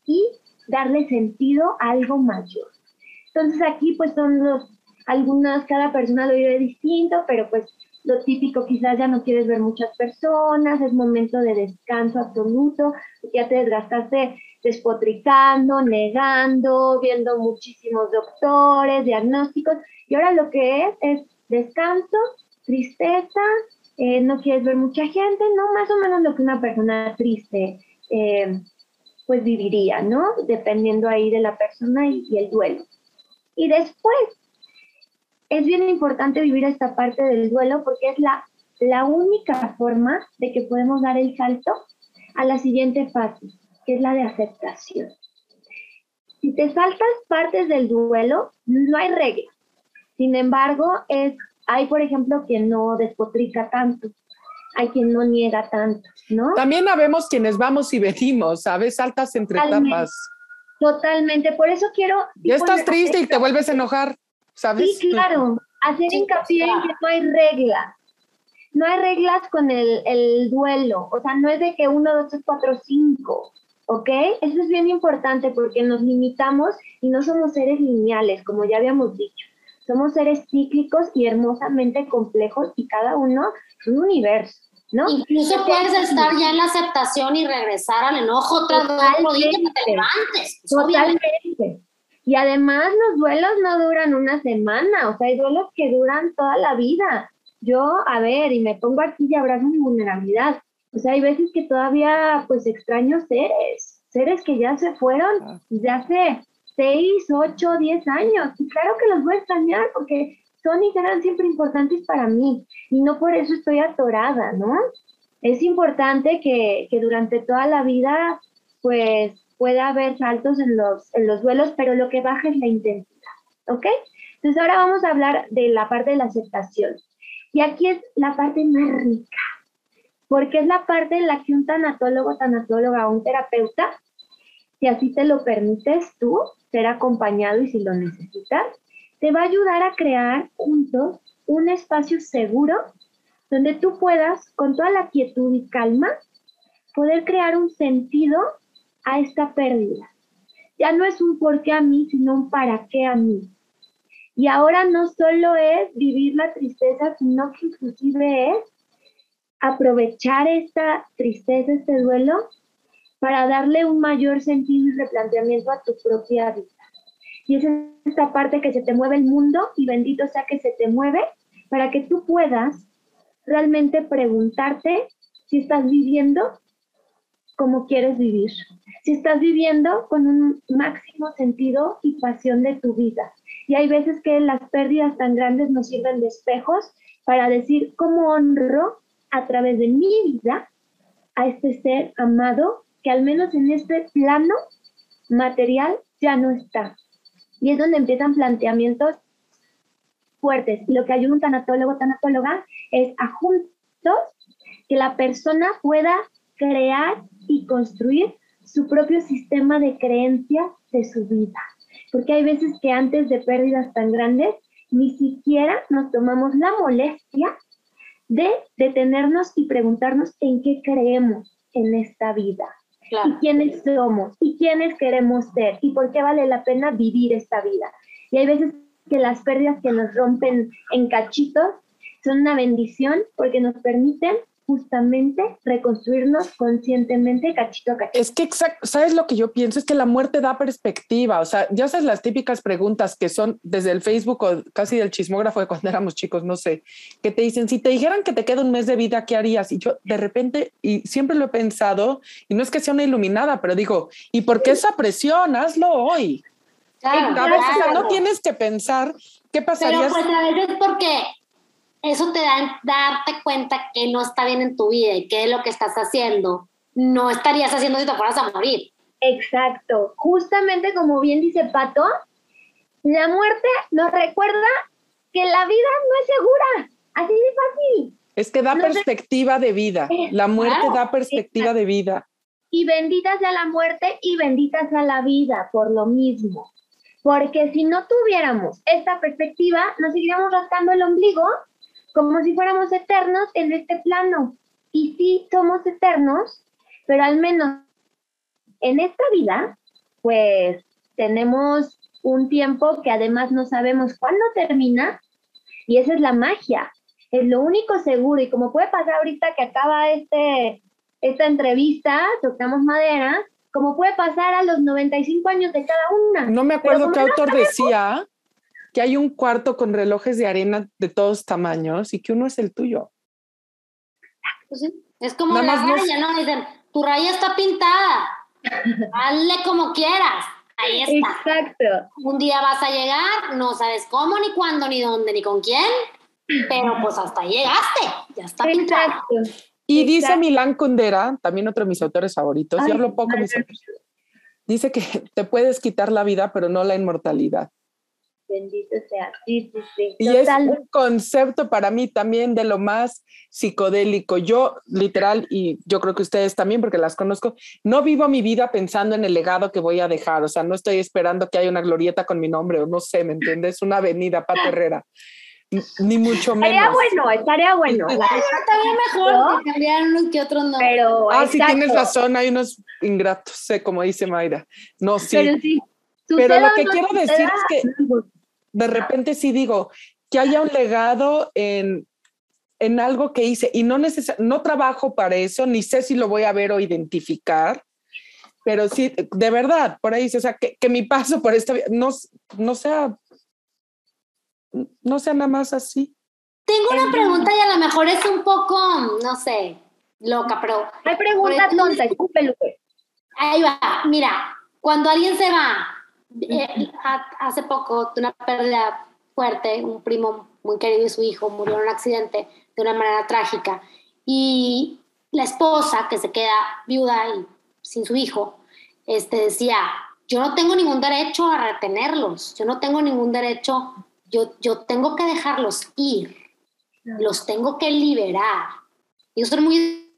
[0.04, 0.22] y
[0.68, 2.68] darle sentido a algo mayor.
[3.28, 4.70] Entonces aquí pues son los,
[5.06, 7.64] algunas, cada persona lo vive distinto, pero pues
[8.04, 12.92] lo típico quizás ya no quieres ver muchas personas, es momento de descanso absoluto,
[13.32, 21.37] ya te desgastaste despotricando, negando, viendo muchísimos doctores, diagnósticos, y ahora lo que es es
[21.48, 22.16] descanso,
[22.64, 23.40] tristeza,
[23.96, 25.72] eh, no quieres ver mucha gente, ¿no?
[25.72, 27.80] Más o menos lo que una persona triste
[28.10, 28.60] eh,
[29.26, 30.24] pues viviría, ¿no?
[30.46, 32.84] Dependiendo ahí de la persona y, el duelo.
[33.56, 34.16] Y después,
[35.50, 38.44] es bien importante vivir esta parte del duelo porque es la,
[38.80, 41.72] la única forma de que podemos dar el salto
[42.36, 43.48] a la siguiente fase,
[43.84, 45.08] que es la de aceptación.
[46.40, 49.50] Si te saltas partes del duelo, no hay regla.
[50.18, 51.34] Sin embargo, es,
[51.66, 54.08] hay, por ejemplo, quien no despotrica tanto,
[54.76, 56.54] hay quien no niega tanto, ¿no?
[56.54, 58.96] También habemos quienes vamos y venimos, ¿sabes?
[58.96, 60.10] Saltas entre etapas.
[60.80, 62.16] Totalmente, por eso quiero...
[62.42, 64.16] Ya estás triste y te vuelves a enojar,
[64.54, 64.98] ¿sabes?
[64.98, 67.94] Sí, claro, hacer hincapié en que no hay reglas.
[68.72, 72.28] No hay reglas con el, el duelo, o sea, no es de que uno, dos,
[72.28, 73.52] tres, cuatro, cinco,
[73.86, 74.08] ¿ok?
[74.40, 79.16] Eso es bien importante porque nos limitamos y no somos seres lineales, como ya habíamos
[79.16, 79.46] dicho.
[79.88, 83.42] Somos seres cíclicos y hermosamente complejos y cada uno
[83.80, 84.60] es un universo,
[84.92, 85.08] ¿no?
[85.08, 90.60] Incluso puedes estar ya en la aceptación y regresar al enojo tras que te levantes.
[90.60, 91.80] Pues, Totalmente.
[92.22, 96.58] Y además los duelos no duran una semana, o sea, hay duelos que duran toda
[96.58, 97.30] la vida.
[97.62, 100.60] Yo, a ver, y me pongo aquí y abrazo mi vulnerabilidad.
[100.92, 105.60] O sea, hay veces que todavía pues extraño seres, seres que ya se fueron ah.
[105.70, 106.42] ya hace
[106.78, 108.54] 6, 8, 10 años.
[108.58, 112.64] Y claro que los voy a extrañar porque son y serán siempre importantes para mí.
[112.90, 114.74] Y no por eso estoy atorada, ¿no?
[115.42, 118.40] Es importante que, que durante toda la vida,
[118.80, 122.68] pues, pueda haber saltos en los, en los duelos, pero lo que baja es la
[122.68, 123.32] intensidad,
[123.66, 123.86] ¿ok?
[124.36, 126.94] Entonces ahora vamos a hablar de la parte de la aceptación.
[127.52, 129.38] Y aquí es la parte más rica,
[130.28, 133.90] porque es la parte en la que un tanatólogo, tanatóloga o un terapeuta,
[134.78, 136.38] si así te lo permites tú,
[136.70, 138.66] ser acompañado y si lo necesitas,
[139.20, 142.76] te va a ayudar a crear juntos un espacio seguro
[143.50, 146.08] donde tú puedas, con toda la quietud y calma,
[146.94, 148.38] poder crear un sentido
[149.04, 150.08] a esta pérdida.
[150.78, 153.50] Ya no es un por qué a mí, sino un para qué a mí.
[154.36, 158.56] Y ahora no solo es vivir la tristeza, sino que inclusive es
[159.60, 162.34] aprovechar esta tristeza, este duelo,
[163.18, 166.66] para darle un mayor sentido y replanteamiento a tu propia vida.
[167.46, 167.64] Y es
[168.04, 171.20] esta parte que se te mueve el mundo y bendito sea que se te mueve
[171.68, 172.86] para que tú puedas
[173.46, 175.08] realmente preguntarte
[175.46, 176.60] si estás viviendo
[177.56, 178.50] cómo quieres vivir.
[179.02, 183.32] Si estás viviendo con un máximo sentido y pasión de tu vida.
[183.66, 186.92] Y hay veces que las pérdidas tan grandes nos sirven de espejos
[187.24, 188.98] para decir cómo honro
[189.30, 190.70] a través de mi vida
[191.34, 194.54] a este ser amado que al menos en este plano
[195.28, 196.96] material ya no está.
[197.60, 199.16] Y es donde empiezan planteamientos
[200.40, 200.88] fuertes.
[200.88, 204.18] Y lo que ayuda un tanatólogo tanatóloga es a juntos
[204.88, 206.14] que la persona pueda
[206.56, 208.34] crear y construir
[208.64, 211.60] su propio sistema de creencias de su vida.
[212.12, 214.54] Porque hay veces que antes de pérdidas tan grandes,
[214.90, 217.56] ni siquiera nos tomamos la molestia
[218.28, 222.66] de detenernos y preguntarnos en qué creemos en esta vida.
[223.10, 227.60] Y quiénes somos, y quiénes queremos ser, y por qué vale la pena vivir esta
[227.60, 227.92] vida.
[228.30, 228.74] Y hay veces
[229.08, 231.74] que las pérdidas que nos rompen en cachitos
[232.22, 234.36] son una bendición porque nos permiten
[234.68, 238.20] justamente reconstruirnos conscientemente cachito a cachito.
[238.20, 239.78] Es que, exacto, ¿sabes lo que yo pienso?
[239.78, 241.40] Es que la muerte da perspectiva.
[241.40, 245.10] O sea, ya sabes las típicas preguntas que son desde el Facebook o casi del
[245.10, 246.82] chismógrafo de cuando éramos chicos, no sé,
[247.22, 249.72] que te dicen, si te dijeran que te queda un mes de vida, ¿qué harías?
[249.72, 253.04] Y yo de repente, y siempre lo he pensado, y no es que sea una
[253.04, 255.56] iluminada, pero digo, ¿y por qué esa presión?
[255.56, 256.44] Hazlo hoy.
[257.00, 259.14] Claro, a veces no tienes que pensar
[259.50, 260.00] qué pasaría.
[260.00, 261.22] Pero pues a veces porque
[262.02, 265.62] eso te da darte cuenta que no está bien en tu vida y que lo
[265.62, 268.92] que estás haciendo no estarías haciendo si te fueras a morir.
[269.20, 270.14] Exacto.
[270.16, 272.04] Justamente como bien dice Pato,
[273.02, 274.66] la muerte nos recuerda
[275.32, 276.90] que la vida no es segura.
[277.14, 278.18] Así de fácil.
[278.36, 280.08] Es que da perspectiva de vida.
[280.30, 282.28] La muerte da perspectiva de vida.
[282.70, 286.70] Y bendita sea la muerte y bendita sea la vida por lo mismo.
[287.22, 291.44] Porque si no tuviéramos esta perspectiva, nos seguiríamos rascando el ombligo
[292.14, 294.56] como si fuéramos eternos en este plano.
[294.92, 296.64] Y sí somos eternos,
[297.06, 297.82] pero al menos
[298.80, 299.78] en esta vida,
[300.22, 300.84] pues
[301.16, 305.20] tenemos un tiempo que además no sabemos cuándo termina
[305.86, 306.92] y esa es la magia.
[307.30, 310.82] Es lo único seguro y como puede pasar ahorita que acaba este,
[311.20, 313.38] esta entrevista, tocamos madera,
[313.72, 316.50] como puede pasar a los 95 años de cada una.
[316.50, 318.26] No me acuerdo qué autor decía
[318.98, 322.58] que hay un cuarto con relojes de arena de todos tamaños y que uno es
[322.58, 323.12] el tuyo.
[324.68, 326.36] Pues es como la raya, ¿no?
[326.36, 328.28] Dicen, tu raya está pintada,
[329.12, 330.46] hazle como quieras.
[330.76, 331.30] Ahí está.
[331.52, 332.10] Exacto.
[332.24, 335.86] Un día vas a llegar, no sabes cómo, ni cuándo, ni dónde, ni con quién,
[336.68, 339.12] pero pues hasta llegaste, ya está pintado.
[339.86, 343.80] Y dice Milán Kundera, también otro de mis autores favoritos, yo hablo poco mis autores,
[344.66, 345.02] dice que
[345.34, 347.70] te puedes quitar la vida, pero no la inmortalidad.
[348.48, 349.30] Bendito sea.
[349.44, 350.16] Sí, sí, sí.
[350.18, 354.38] Y es un concepto para mí también de lo más psicodélico.
[354.38, 358.70] Yo, literal, y yo creo que ustedes también, porque las conozco, no vivo mi vida
[358.70, 360.42] pensando en el legado que voy a dejar.
[360.44, 363.22] O sea, no estoy esperando que haya una glorieta con mi nombre, o no sé,
[363.22, 363.82] ¿me entiendes?
[363.82, 365.04] Una avenida, Pato Herrera.
[365.98, 366.70] Ni mucho menos.
[366.70, 368.06] Estaría bueno, estaría bueno.
[368.08, 370.78] estaría mejor que cambiaran unos que otros no.
[370.78, 374.66] Pero, ah, sí, tienes razón, hay unos ingratos, sé, como dice Mayra.
[374.98, 375.36] No, sí.
[375.36, 375.78] Pero sí.
[376.28, 377.82] Pero lo que quiero decir es que
[378.72, 379.90] de repente sí digo,
[380.30, 382.06] que haya un legado en,
[382.78, 383.98] en algo que hice y no,
[384.38, 387.82] no trabajo para eso, ni sé si lo voy a ver o identificar,
[388.64, 391.86] pero sí, de verdad, por ahí, o sea, que, que mi paso por esta vida
[391.90, 392.10] no,
[392.56, 393.16] no sea,
[395.02, 396.14] no sea nada más así.
[396.64, 398.78] Tengo una pregunta y a lo mejor es un poco,
[399.22, 399.78] no sé,
[400.20, 400.86] loca, pero...
[401.04, 402.04] Hay pregunta tonta,
[403.38, 405.97] Ahí va, mira, cuando alguien se va,
[406.40, 406.90] eh,
[407.40, 411.82] hace poco tuve una pérdida fuerte, un primo muy querido y su hijo murió en
[411.82, 413.82] un accidente de una manera trágica.
[414.24, 416.52] Y la esposa, que se queda
[416.86, 417.46] viuda y
[417.82, 418.58] sin su hijo,
[419.06, 419.78] este, decía,
[420.26, 423.94] yo no tengo ningún derecho a retenerlos, yo no tengo ningún derecho,
[424.26, 426.36] yo, yo tengo que dejarlos ir,
[427.04, 428.68] los tengo que liberar.
[429.34, 430.12] Ellos son muy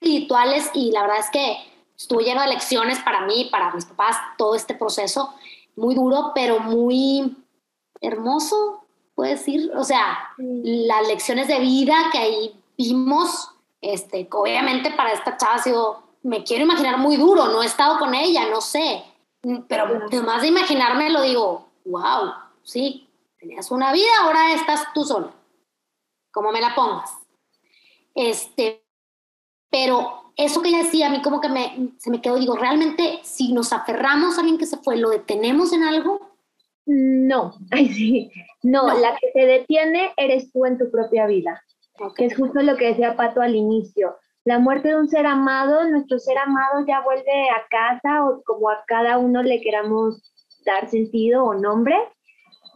[0.00, 1.56] espirituales y la verdad es que
[2.00, 5.34] estuvo lleno de lecciones para mí, para mis papás, todo este proceso,
[5.76, 7.36] muy duro, pero muy
[8.00, 9.70] hermoso, puedo decir.
[9.76, 13.50] O sea, las lecciones de vida que ahí vimos,
[13.82, 17.98] este, obviamente para esta chava ha sido, me quiero imaginar muy duro, no he estado
[17.98, 19.04] con ella, no sé,
[19.68, 22.32] pero además de imaginarme lo digo, wow,
[22.62, 25.34] sí, tenías una vida, ahora estás tú sola,
[26.30, 27.10] como me la pongas.
[28.14, 28.82] Este,
[29.70, 33.20] pero eso que ella decía, a mí como que me, se me quedó, digo, realmente
[33.22, 36.30] si nos aferramos a alguien que se fue, ¿lo detenemos en algo?
[36.86, 38.30] No, sí.
[38.62, 41.62] no, la que se detiene eres tú en tu propia vida,
[42.16, 44.16] que es justo lo que decía Pato al inicio.
[44.44, 48.70] la muerte de un ser amado, nuestro ser amado ya vuelve a casa o como
[48.70, 50.32] a cada uno le queramos
[50.64, 51.96] dar sentido o nombre.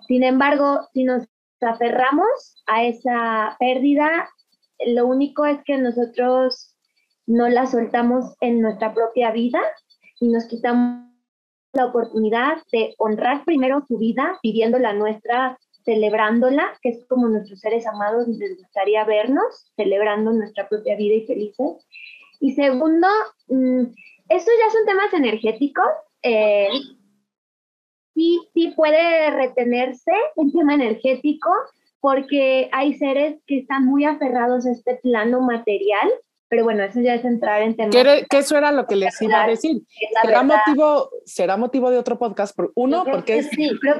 [0.07, 1.27] Sin embargo, si nos
[1.61, 4.29] aferramos a esa pérdida,
[4.87, 6.74] lo único es que nosotros
[7.27, 9.61] no la soltamos en nuestra propia vida
[10.21, 11.05] y nos quitamos
[11.73, 17.61] la oportunidad de honrar primero su vida, viviendo la nuestra, celebrándola, que es como nuestros
[17.61, 21.87] seres amados les gustaría vernos, celebrando nuestra propia vida y felices.
[22.41, 23.09] Y segundo,
[23.49, 23.83] mm,
[24.29, 25.87] esto ya son temas energéticos.
[26.23, 26.69] Eh,
[28.15, 31.51] sí, sí puede retenerse un tema energético
[32.01, 36.13] porque hay seres que están muy aferrados a este plano material
[36.49, 37.95] pero bueno, eso ya es entrar en temas.
[37.95, 39.83] Que, eso era lo que les iba a decir.
[40.23, 42.55] Será motivo, será motivo de otro podcast.
[42.55, 43.47] Por, uno, porque,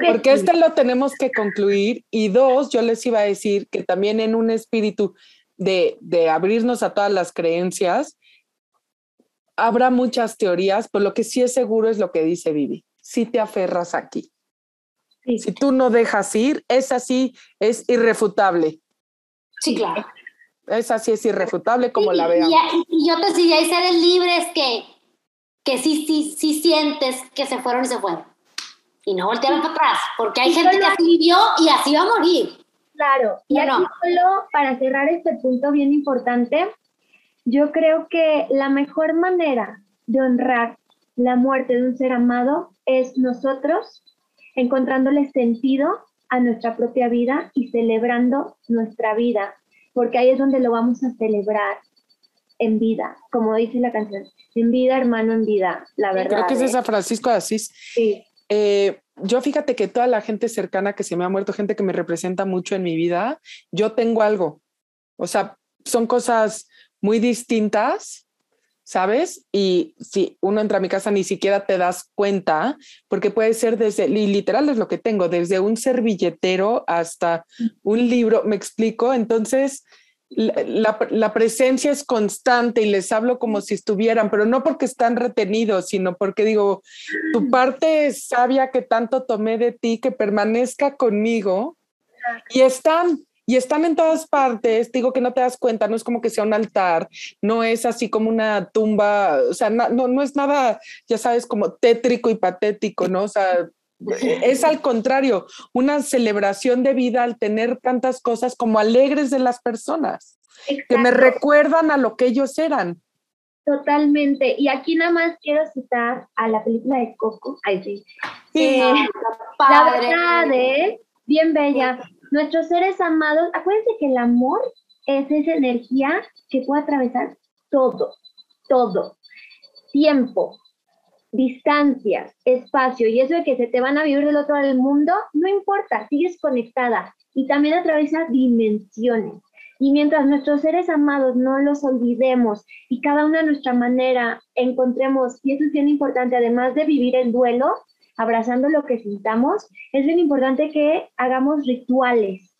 [0.05, 2.05] porque este lo tenemos que concluir.
[2.11, 5.15] Y dos, yo les iba a decir que también en un espíritu
[5.57, 8.17] de, de abrirnos a todas las creencias,
[9.55, 12.85] habrá muchas teorías, pero lo que sí es seguro es lo que dice Vivi.
[13.01, 14.31] Si te aferras aquí.
[15.25, 18.79] Si tú no dejas ir, es así, es irrefutable.
[19.59, 20.05] Sí, claro.
[20.67, 22.47] Esa sí es irrefutable como la veo.
[22.87, 24.83] Y, yo te decía, hay seres libres que,
[25.63, 28.23] que sí, sí, sí sientes que se fueron y se fueron.
[29.05, 32.05] Y no voltearon para atrás, porque hay gente que así vivió y así va a
[32.05, 32.65] morir.
[32.95, 36.71] Claro, y aquí solo para cerrar este punto bien importante,
[37.43, 40.77] yo creo que la mejor manera de honrar
[41.15, 44.03] la muerte de un ser amado es nosotros
[44.55, 45.89] encontrándole sentido
[46.29, 49.53] a nuestra propia vida y celebrando nuestra vida
[49.95, 51.77] porque ahí es donde lo vamos a celebrar
[52.59, 56.45] en vida, como dice la canción, en vida, hermano, en vida, la verdad.
[56.45, 57.71] Creo que es esa Francisco de Asís.
[57.93, 58.23] Sí.
[58.49, 61.83] Eh, yo fíjate que toda la gente cercana que se me ha muerto, gente que
[61.83, 63.39] me representa mucho en mi vida,
[63.71, 64.61] yo tengo algo.
[65.15, 66.67] O sea, son cosas
[67.01, 68.24] muy distintas,
[68.85, 69.45] ¿sabes?
[69.51, 72.77] Y si uno entra a mi casa ni siquiera te das cuenta,
[73.09, 77.45] porque puede ser desde, literal es lo que tengo, desde un servilletero hasta
[77.81, 79.83] un libro, me explico, entonces
[80.29, 85.15] la, la, presencia es constante y les hablo como si estuvieran, pero no porque están
[85.15, 86.83] retenidos, sino porque digo,
[87.31, 91.77] tu parte sabia que tanto tomé de ti, que permanezca conmigo
[92.49, 96.03] y están y están en todas partes, digo que no te das cuenta, no es
[96.03, 97.07] como que sea un altar,
[97.41, 101.73] no es así como una tumba, o sea, no, no, es nada, ya sabes, como
[101.73, 103.23] tétrico y patético, ¿no?
[103.23, 103.69] O sea,
[104.43, 109.61] es al contrario, una celebración de vida al tener tantas cosas como alegres de las
[109.61, 110.39] personas,
[110.89, 113.01] que me recuerdan a lo que ellos eran.
[113.65, 114.55] Totalmente.
[114.59, 117.59] Y aquí nada más quiero citar a la película de Coco.
[117.63, 118.05] Ay, sí.
[118.53, 118.93] sí eh,
[119.57, 121.99] la verdad es bien bella.
[122.31, 124.59] Nuestros seres amados, acuérdense que el amor
[125.05, 127.37] es esa energía que puede atravesar
[127.69, 128.13] todo,
[128.67, 129.17] todo.
[129.91, 130.57] Tiempo,
[131.31, 134.77] distancia, espacio y eso de que se te van a vivir del otro lado del
[134.77, 139.41] mundo, no importa, sigues conectada y también atraviesa dimensiones.
[139.77, 145.39] Y mientras nuestros seres amados no los olvidemos y cada una a nuestra manera encontremos,
[145.43, 147.73] y eso es bien importante, además de vivir el duelo,
[148.17, 152.55] abrazando lo que sintamos, es bien importante que hagamos rituales.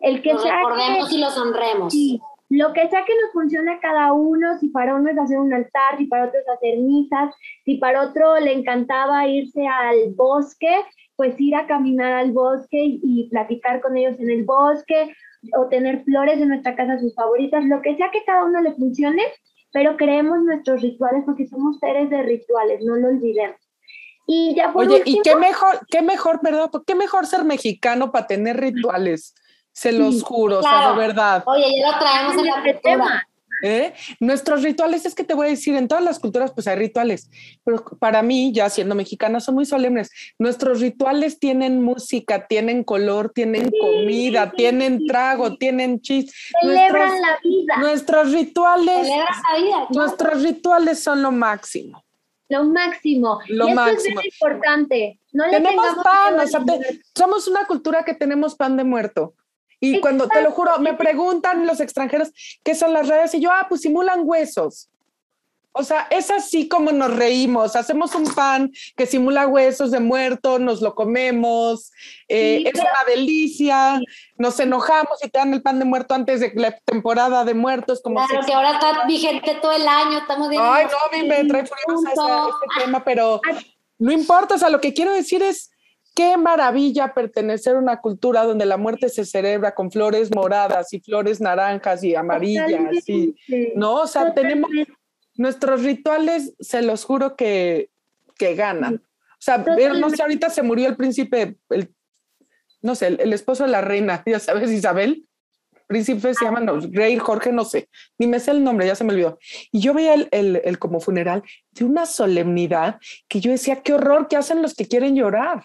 [0.00, 1.92] El que recordemos y los honremos.
[1.92, 5.38] Sí, lo que sea que nos funcione a cada uno, si para uno es hacer
[5.38, 7.34] un altar, si para otro es hacer misas,
[7.64, 10.84] si para otro le encantaba irse al bosque,
[11.16, 15.14] pues ir a caminar al bosque y platicar con ellos en el bosque,
[15.56, 18.72] o tener flores en nuestra casa, sus favoritas, lo que sea que cada uno le
[18.74, 19.22] funcione,
[19.72, 23.56] pero creemos nuestros rituales porque somos seres de rituales, no lo olvidemos.
[24.26, 28.58] Y ya Oye, ¿y qué mejor, qué mejor, perdón, qué mejor ser mexicano para tener
[28.58, 29.34] rituales?
[29.72, 31.42] Se los juro, o sea, de verdad.
[31.46, 33.26] Oye, ya lo traemos en la tema.
[33.62, 33.94] ¿Eh?
[34.18, 37.30] Nuestros rituales, es que te voy a decir, en todas las culturas pues hay rituales,
[37.62, 40.10] pero para mí, ya siendo mexicana, son muy solemnes.
[40.36, 46.32] Nuestros rituales tienen música, tienen color, tienen comida, tienen trago, tienen chis.
[46.60, 47.76] Celebran la vida.
[47.78, 49.08] Nuestros rituales,
[49.90, 52.04] nuestros rituales son lo máximo.
[52.52, 53.40] Lo máximo.
[53.48, 54.20] Lo y máximo.
[54.20, 55.18] es importante.
[55.32, 56.62] No tenemos pan, o sea,
[57.14, 59.34] somos una cultura que tenemos pan de muerto.
[59.80, 62.30] Y cuando, te lo juro, me preguntan los extranjeros
[62.62, 64.88] qué son las redes y yo, ah, pues simulan huesos.
[65.74, 67.76] O sea, es así como nos reímos.
[67.76, 71.92] Hacemos un pan que simula huesos de muerto, nos lo comemos,
[72.28, 74.00] eh, es una delicia.
[74.36, 78.02] Nos enojamos y te dan el pan de muerto antes de la temporada de muertos.
[78.02, 82.10] Como claro, que ahora está vigente todo el año, estamos Ay, no, me trae furiosa
[82.10, 83.40] este tema, pero
[83.98, 84.56] no importa.
[84.56, 85.70] O sea, lo que quiero decir es
[86.14, 91.00] qué maravilla pertenecer a una cultura donde la muerte se celebra con flores moradas y
[91.00, 93.34] flores naranjas y amarillas, y,
[93.74, 93.94] ¿no?
[93.94, 94.70] O sea, tenemos
[95.34, 97.90] nuestros rituales, se los juro que,
[98.36, 98.96] que ganan.
[98.96, 101.92] O sea, ver, no sé, ahorita se murió el príncipe, el,
[102.80, 105.26] no sé, el, esposo de la reina, ya sabes, Isabel.
[105.88, 109.04] Príncipe se llama, no, Rey Jorge, no sé, ni me sé el nombre, ya se
[109.04, 109.38] me olvidó.
[109.72, 110.28] Y yo veía el,
[110.64, 114.88] el, como funeral de una solemnidad que yo decía, qué horror, ¿qué hacen los que
[114.88, 115.64] quieren llorar?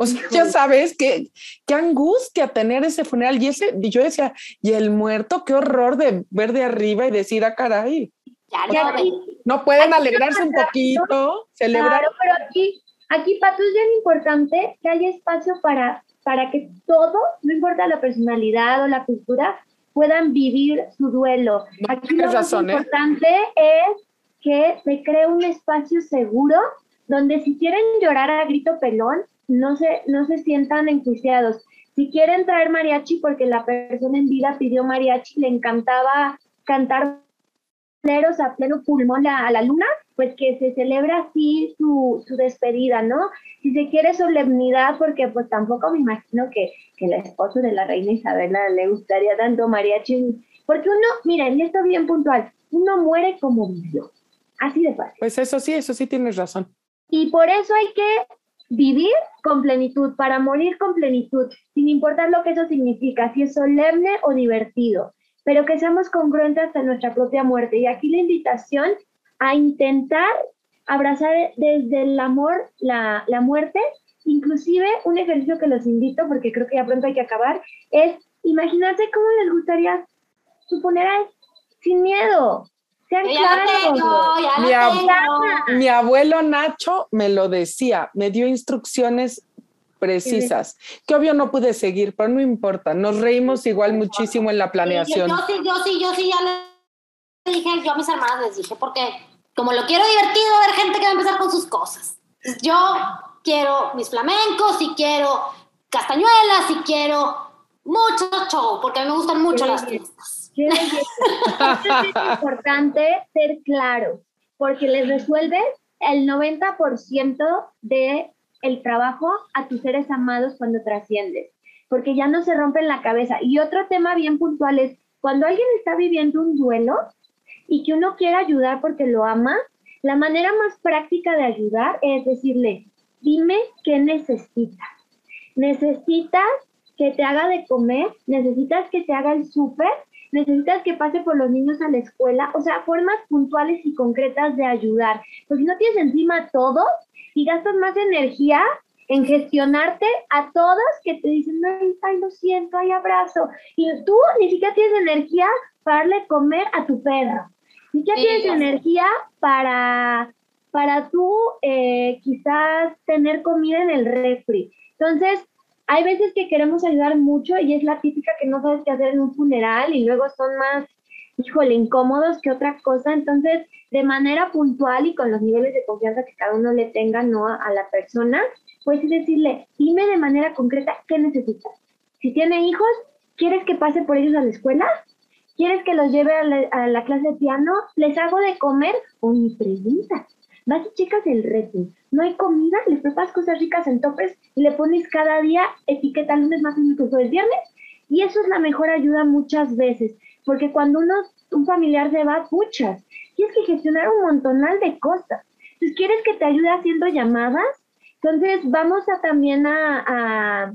[0.00, 1.28] O sea, ya sabes, qué,
[1.66, 3.42] qué angustia tener ese funeral.
[3.42, 7.44] Y ese, yo decía, y el muerto, qué horror de ver de arriba y decir,
[7.44, 8.12] ah, caray.
[8.50, 8.94] Ya,
[9.44, 12.00] no, pueden alegrarse un poquito, celebrar.
[12.00, 17.22] Claro, pero aquí, aquí, Pato, es bien importante que haya espacio para, para que todos,
[17.42, 19.60] no importa la personalidad o la cultura,
[19.92, 21.64] puedan vivir su duelo.
[21.88, 22.74] aquí lo razón, ¿eh?
[22.74, 24.06] importante es
[24.40, 26.56] que se cree un espacio seguro
[27.08, 31.64] donde si quieren llorar a grito pelón, no se, no se sientan enjuiciados.
[31.96, 37.18] Si quieren traer mariachi porque la persona en vida pidió mariachi, le encantaba cantar
[38.10, 39.86] a pleno pulmón a, la luna,
[40.16, 43.16] pues que se celebra así su, su, despedida, ¿no?
[43.62, 47.86] Si se quiere solemnidad, porque pues tampoco me imagino que, que el esposo de la
[47.86, 50.36] reina Isabela le gustaría tanto mariachi,
[50.66, 54.10] porque uno, miren, y esto bien puntual, uno muere como vivió,
[54.60, 55.16] así de fácil.
[55.18, 56.66] Pues eso sí, eso sí tienes razón.
[57.10, 58.34] Y por eso hay que
[58.70, 63.54] vivir con plenitud, para morir con plenitud, sin importar lo que eso significa, si es
[63.54, 65.14] solemne o divertido
[65.48, 67.78] pero que seamos congruentes en nuestra propia muerte.
[67.78, 68.90] Y aquí la invitación
[69.38, 70.30] a intentar
[70.84, 73.80] abrazar desde el amor la, la muerte,
[74.26, 78.18] inclusive un ejercicio que los invito, porque creo que ya pronto hay que acabar, es
[78.42, 80.06] imaginarse cómo les gustaría
[80.66, 81.22] su funeral
[81.80, 82.68] sin miedo.
[83.08, 84.02] Sean claros.
[85.78, 89.47] mi abuelo Nacho me lo decía, me dio instrucciones
[89.98, 90.76] precisas,
[91.06, 95.28] que obvio no pude seguir, pero no importa, nos reímos igual muchísimo en la planeación.
[95.28, 98.74] Yo, sí, yo sí, yo sí, ya le dije, yo a mis hermanas les dije,
[98.76, 99.00] porque
[99.54, 102.18] como lo quiero divertido, ver gente que va a empezar con sus cosas.
[102.62, 102.74] Yo
[103.42, 105.40] quiero mis flamencos, y quiero
[105.88, 107.36] castañuelas, y quiero
[107.84, 110.52] mucho show, porque a mí me gustan mucho las fiestas.
[110.56, 110.74] es
[112.32, 114.20] importante ser claro,
[114.56, 115.60] porque les resuelve
[116.00, 118.32] el 90% de
[118.62, 121.50] el trabajo a tus seres amados cuando trasciendes,
[121.88, 123.38] porque ya no se rompe en la cabeza.
[123.40, 126.94] Y otro tema bien puntual es cuando alguien está viviendo un duelo
[127.66, 129.56] y que uno quiere ayudar porque lo ama,
[130.02, 132.86] la manera más práctica de ayudar es decirle,
[133.20, 134.88] dime qué necesitas.
[135.56, 136.42] Necesitas
[136.96, 139.88] que te haga de comer, necesitas que te haga el súper,
[140.32, 144.56] necesitas que pase por los niños a la escuela, o sea, formas puntuales y concretas
[144.56, 145.22] de ayudar.
[145.46, 146.80] Porque si no tienes encima todo,
[147.38, 148.60] y gastas más energía
[149.06, 153.48] en gestionarte a todos que te dicen, ay, ay, lo siento, ay, abrazo.
[153.76, 155.46] Y tú ni siquiera tienes energía
[155.84, 157.48] para darle comer a tu perro.
[157.92, 159.06] Ni siquiera tienes energía
[159.38, 160.34] para,
[160.72, 161.32] para tú
[161.62, 164.72] eh, quizás tener comida en el refri.
[164.98, 165.46] Entonces,
[165.86, 169.14] hay veces que queremos ayudar mucho y es la típica que no sabes qué hacer
[169.14, 170.88] en un funeral y luego son más
[171.38, 173.12] híjole, incómodos que otra cosa.
[173.12, 177.22] Entonces, de manera puntual y con los niveles de confianza que cada uno le tenga
[177.22, 177.46] ¿no?
[177.46, 178.42] a la persona,
[178.84, 181.72] puedes decirle, dime de manera concreta qué necesitas.
[182.20, 182.88] Si tiene hijos,
[183.36, 184.86] ¿quieres que pase por ellos a la escuela?
[185.56, 187.72] ¿Quieres que los lleve a la, clase de piano?
[187.96, 188.94] ¿Les hago de comer?
[189.20, 190.26] O mi pregunta.
[190.66, 191.78] Vas y chicas el reto.
[192.10, 196.36] No hay comida, le preparas cosas ricas en topes y le pones cada día etiqueta
[196.36, 197.58] lunes, más o el viernes.
[198.08, 201.14] Y eso es la mejor ayuda muchas veces porque cuando uno,
[201.52, 203.02] un familiar se va, puchas,
[203.36, 205.42] tienes que gestionar un montonal de cosas.
[205.74, 207.84] Entonces, ¿quieres que te ayude haciendo llamadas?
[208.20, 210.72] Entonces, vamos a también a,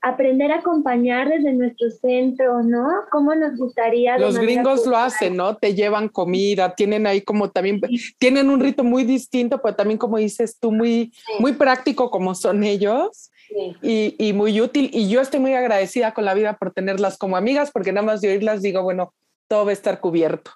[0.00, 2.88] aprender a acompañar desde nuestro centro, ¿no?
[3.10, 4.16] ¿Cómo nos gustaría?
[4.18, 5.56] Los gringos lo hacen, ¿no?
[5.56, 7.80] Te llevan comida, tienen ahí como también,
[8.18, 12.62] tienen un rito muy distinto, pero también como dices tú, muy, muy práctico como son
[12.62, 13.30] ellos
[13.82, 14.90] y, muy útil.
[14.92, 18.20] Y yo estoy muy agradecida con la vida por tenerlas como amigas, porque nada más
[18.20, 19.14] de oírlas digo, bueno,
[19.48, 20.50] todo va a estar cubierto.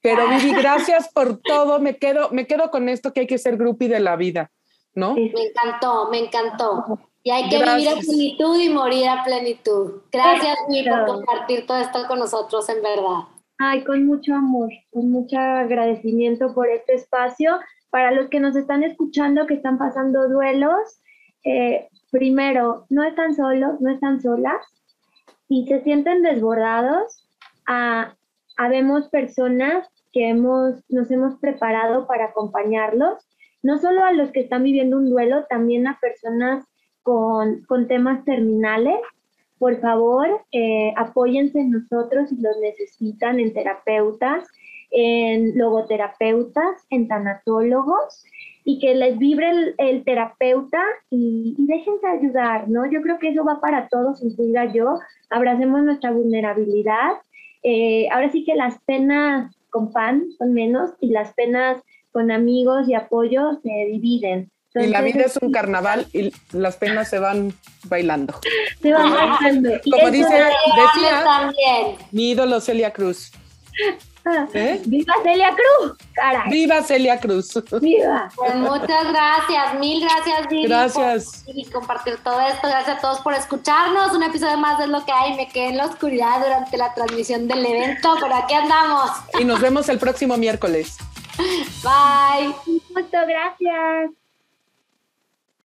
[0.00, 0.36] Pero ah.
[0.36, 1.78] Vivi, gracias por todo.
[1.78, 4.50] Me quedo, me quedo con esto que hay que ser grupi de la vida,
[4.94, 5.14] ¿no?
[5.14, 7.00] Me encantó, me encantó.
[7.22, 10.02] Y hay que vivir a plenitud y morir a plenitud.
[10.10, 13.24] Gracias, Vivi, por compartir todo esto con nosotros, en verdad.
[13.58, 17.58] Ay, con mucho amor, con mucho agradecimiento por este espacio.
[17.90, 21.00] Para los que nos están escuchando, que están pasando duelos,
[21.44, 24.64] eh, primero, no están solos, no están solas
[25.48, 27.24] y se sienten desbordados,
[27.66, 28.14] a,
[28.56, 33.26] habemos personas que hemos, nos hemos preparado para acompañarlos,
[33.62, 36.64] no solo a los que están viviendo un duelo, también a personas
[37.02, 38.98] con, con temas terminales,
[39.58, 44.46] por favor, eh, apóyense en nosotros si los necesitan en terapeutas,
[44.90, 48.24] en logoterapeutas, en tanatólogos
[48.64, 52.90] y que les vibre el, terapeuta y, y, déjense ayudar, ¿no?
[52.90, 54.98] Yo creo que eso va para todos, incluida yo.
[55.30, 57.12] Abracemos nuestra vulnerabilidad.
[57.62, 61.82] Eh, ahora sí que las penas con pan son menos y las penas
[62.12, 64.50] con amigos y apoyo se dividen.
[64.74, 67.52] y la vida es un carnaval y las penas se van
[67.84, 68.34] bailando.
[68.80, 69.70] Se van bailando.
[69.90, 71.52] Como dice, decía
[72.12, 73.32] mi ídolo Celia Cruz.
[74.52, 74.82] ¿Eh?
[74.84, 75.96] ¡Viva Celia Cruz!
[76.14, 76.50] Caray.
[76.50, 77.54] ¡Viva Celia Cruz!
[77.80, 78.28] ¡Viva!
[78.34, 80.66] Pues muchas gracias, mil gracias, Vivi.
[80.66, 81.44] Gracias.
[81.46, 82.68] y compartir todo esto.
[82.68, 84.12] Gracias a todos por escucharnos.
[84.12, 85.34] Un episodio más de lo que hay.
[85.34, 89.10] Me quedé en la oscuridad durante la transmisión del evento, pero aquí andamos.
[89.40, 90.96] Y nos vemos el próximo miércoles.
[91.82, 92.54] Bye.
[92.94, 94.17] Muchas gracias.